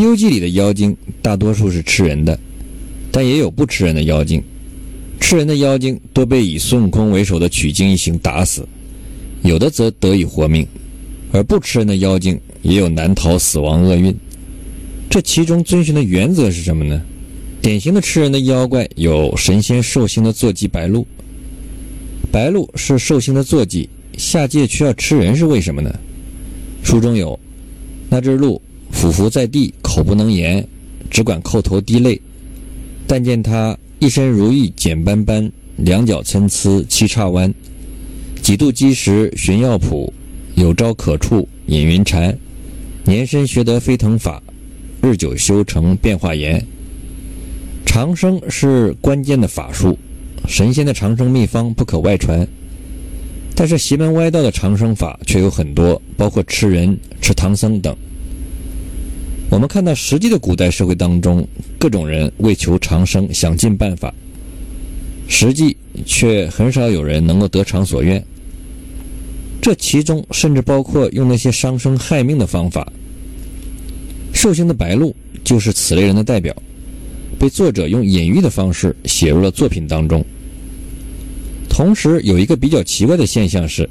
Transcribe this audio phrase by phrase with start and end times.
[0.02, 2.40] 《西游记》里的妖精大多数是吃人的，
[3.12, 4.42] 但也有不吃人的妖精。
[5.20, 8.66] 吃人的妖精多被以孙悟空为首的取经一行打死，
[9.42, 10.64] 有的则得以活命；
[11.32, 14.16] 而不吃人的妖精也有难逃死亡厄运。
[15.10, 16.98] 这其中遵循的原则是什么呢？
[17.60, 21.06] 典型的吃人的妖怪有神仙寿星的坐骑白鹿。
[22.32, 23.86] 白鹿是寿星的坐骑，
[24.16, 25.94] 下界却要吃人，是为什么呢？
[26.82, 27.38] 书中有
[28.08, 28.62] 那只鹿。
[29.00, 30.62] 俯伏在地，口不能言，
[31.10, 32.20] 只管叩头滴泪。
[33.06, 37.50] 但见他一身如玉简斑斑，两脚参差七叉弯。
[38.42, 40.12] 几度积食寻药谱，
[40.54, 42.36] 有招可触引云禅。
[43.04, 44.42] 年深学得飞腾法，
[45.02, 46.62] 日久修成变化言。
[47.86, 49.98] 长生是关键的法术，
[50.46, 52.46] 神仙的长生秘方不可外传。
[53.54, 57.96] 但是邪门歪道的长生法却有很多，包括吃人、吃唐僧等。
[59.50, 61.46] 我们看到实际的古代社会当中，
[61.76, 64.14] 各种人为求长生，想尽办法，
[65.26, 68.24] 实际却很少有人能够得偿所愿。
[69.60, 72.90] 这其中甚至包括用那些伤生害命的方法。
[74.32, 76.54] 寿星的白鹿就是此类人的代表，
[77.36, 80.24] 被作者用隐喻的方式写入了作品当中。
[81.68, 83.86] 同时，有一个比较奇怪的现象是，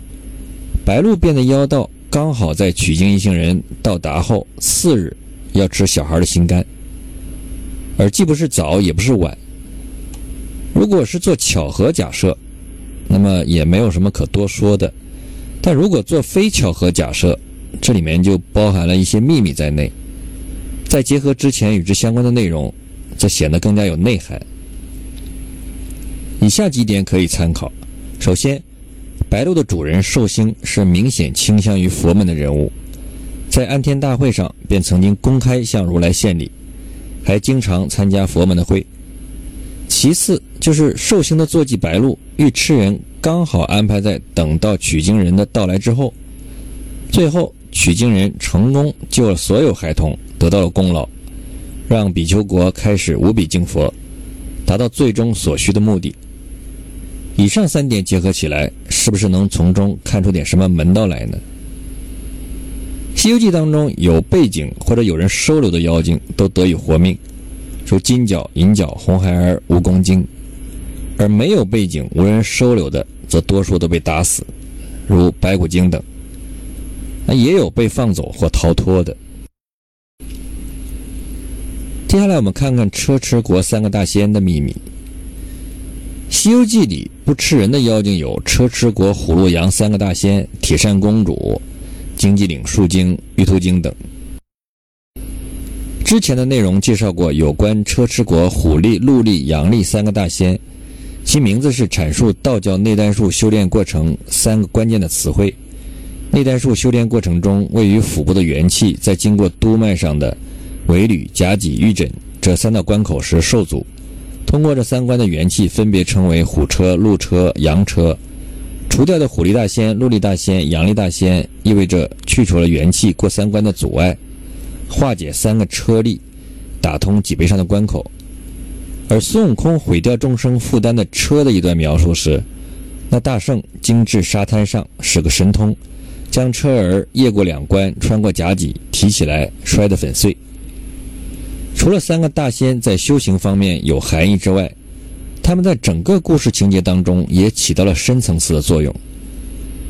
[0.86, 5.16] 白鹿变的妖道刚好在取经一行人到达后次日。
[5.54, 6.66] 要吃小孩的心肝，
[7.98, 9.38] 而既不是早也不是晚。
[10.74, 12.38] 如果是做巧合假设，
[13.08, 14.92] 那么也没有什么可多说的。
[15.62, 17.38] 但如果做非巧合假设，
[17.82, 19.92] 这里面就包含了一些秘密在内。
[20.88, 22.74] 再结合之前与之相关的内容，
[23.18, 24.42] 则显得更加有内涵。
[26.42, 27.72] 以下几点可以参考：
[28.20, 28.62] 首先，
[29.30, 32.72] 白鹿的主人寿星是明显倾向于佛门的人物。
[33.50, 36.50] 在安天大会上，便曾经公开向如来献礼，
[37.24, 38.86] 还经常参加佛门的会。
[39.88, 46.14] 其次，就是寿星的坐骑白鹿欲吃人，刚好安排在等到取经人的到来之后。
[47.12, 51.10] 最后，取经人成功救了所有孩童，得到了功劳，
[51.88, 53.92] 让比丘国开始无比敬佛，
[54.64, 56.14] 达到最终所需的目的。
[57.36, 61.38] 以上三点结合起来，是不是能从中看出点什么门道来呢？
[63.20, 67.18] 《西游记》当中有背景或者有人收留的妖精都得以活命，
[67.86, 70.24] 如金角、银角、红孩儿、蜈蚣精；
[71.18, 74.42] 而没有背景、无人收留的，则多数都被打死，
[75.06, 76.02] 如白骨精等。
[77.26, 79.14] 那也有被放走或逃脱的。
[82.08, 84.72] 接下来我们看看车迟国三个大仙的秘密。
[86.30, 91.62] 《西游记》里不吃人的妖精有车迟国、虎落羊三个大仙、铁扇公主。
[92.20, 93.92] 经济岭树精、玉兔精等。
[96.04, 100.60] 之前的内容介绍过有关车迟国虎力、鹿力、羊力三个大仙，
[101.24, 105.56] 其名字是阐述道教内丹术修炼过程三个关键的词汇。
[106.30, 110.36] 内丹术修炼过程中，位于腹部的元气在经过督脉上的
[110.88, 113.86] 尾闾、甲脊、玉枕这三道关口时受阻，
[114.46, 118.18] 通过这三关的元气分别称为虎车、鹿车、羊车。
[118.90, 124.18] 除掉的虎力大仙、鹿力大仙、羊力大仙，意味着去除了元气过三关的阻碍，
[124.90, 126.20] 化解三个车力，
[126.82, 128.10] 打通脊背上的关口。
[129.08, 132.44] 而孙悟空毁掉众生负担的车的一段描述是：
[133.10, 135.74] 那大圣精至沙滩上，使个神通，
[136.30, 140.36] 将车儿越过两关，穿过甲脊，提起来摔得粉碎。
[141.76, 144.70] 除了三个大仙在修行方面有含义之外，
[145.42, 148.94] 他们在整个故事情节当中也起到了深层次的作用。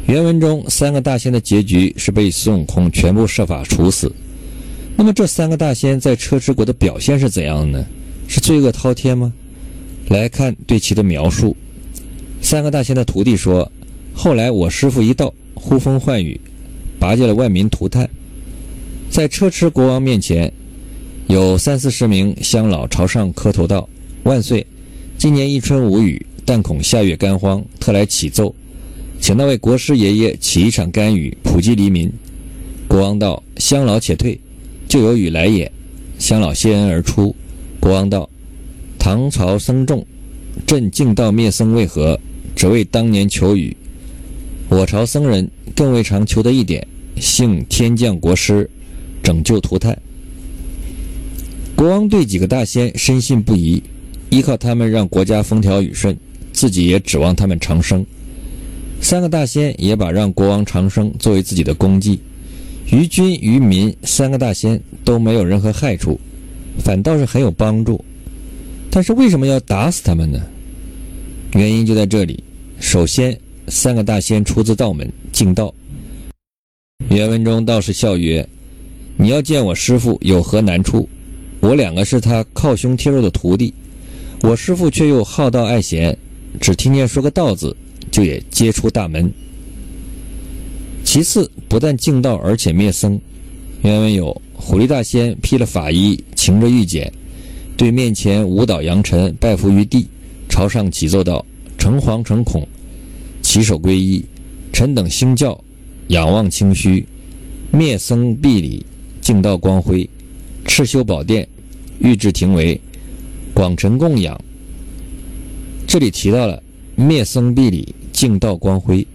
[0.07, 4.11] 原文中三个大仙的结局是被孙悟空全部设法处死。
[4.95, 7.85] 那么这三个大仙在车迟国的表现是怎样的呢？
[8.27, 9.31] 是罪恶滔天吗？
[10.07, 11.55] 来看对其的描述。
[12.41, 13.71] 三个大仙的徒弟说
[14.13, 16.39] ：“后来我师傅一到，呼风唤雨，
[16.99, 18.09] 拔掉了万民涂炭，
[19.09, 20.51] 在车迟国王面前，
[21.27, 23.87] 有三四十名乡老朝上磕头道
[24.23, 24.65] ：‘万岁！’”
[25.19, 28.55] 今年一春无雨，但恐下月干荒，特来启奏，
[29.19, 32.09] 请那位国师爷爷起一场甘雨，普济黎民。
[32.87, 34.39] 国王道：“乡老且退，
[34.87, 35.69] 就有雨来也。”
[36.17, 37.35] 乡老谢恩而出。
[37.81, 38.29] 国王道
[38.97, 40.07] ：“唐朝僧众，
[40.65, 42.17] 朕敬道灭僧为何？
[42.55, 43.75] 只为当年求雨。
[44.69, 46.87] 我朝僧人更未尝求得一点，
[47.19, 48.69] 幸天降国师，
[49.21, 50.01] 拯救涂炭。”
[51.75, 53.83] 国王对几个大仙深信不疑。
[54.29, 56.17] 依靠他们让国家风调雨顺，
[56.53, 58.05] 自己也指望他们长生。
[59.01, 62.19] 三个大仙也把让国王长生作为自己的功绩，
[62.91, 66.19] 于君于民三个大仙都没有任何害处，
[66.83, 68.03] 反倒是很有帮助。
[68.91, 70.39] 但是为什么要打死他们呢？
[71.53, 72.43] 原因就在这里。
[72.79, 73.37] 首先，
[73.67, 75.73] 三个大仙出自道门敬道。
[77.09, 78.47] 原文中道士笑曰
[79.17, 81.07] ：“你要见我师傅有何难处？
[81.61, 83.73] 我两个是他靠胸贴肉的徒弟，
[84.41, 86.17] 我师傅却又好道爱贤，
[86.61, 87.75] 只听见说个道字，
[88.09, 89.29] 就也接出大门。
[91.03, 93.19] 其次，不但敬道，而且灭僧。
[93.81, 97.11] 原文有虎力大仙披了法衣，擎着玉简，
[97.75, 100.07] 对面前舞蹈扬尘拜伏于地，
[100.47, 101.45] 朝上启奏道
[101.77, 102.65] ：‘诚惶诚恐，
[103.41, 104.23] 起手皈依，
[104.71, 105.61] 臣等兴教，
[106.07, 107.05] 仰望清虚，
[107.71, 108.85] 灭僧毕礼，
[109.19, 110.09] 敬道光辉，
[110.65, 111.47] 赤修宝殿，
[111.99, 112.79] 玉制庭为，
[113.59, 114.39] 广成供养。’
[115.85, 116.63] 这里提到了
[116.95, 119.05] 灭僧毕礼，净道光辉。”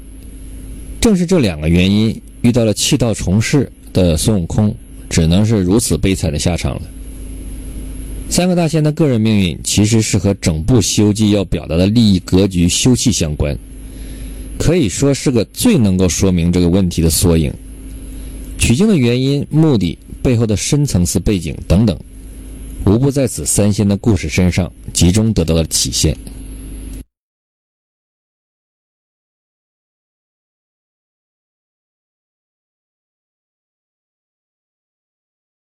[1.00, 4.74] 正是这两个原因，遇到了弃道从事的孙悟空，
[5.08, 6.82] 只能是如此悲惨的下场了。
[8.28, 13.56] 三个大仙的个人命运，其实是和整部《西游记》要表达的利益格局、修气相关，
[14.58, 17.50] 可以说是个最能够说明这个问题的缩影。
[18.58, 21.98] 取经的原因、目的、背后的深层次背景等等，
[22.86, 26.16] 无不在此三仙的故事身上集中得到了体现。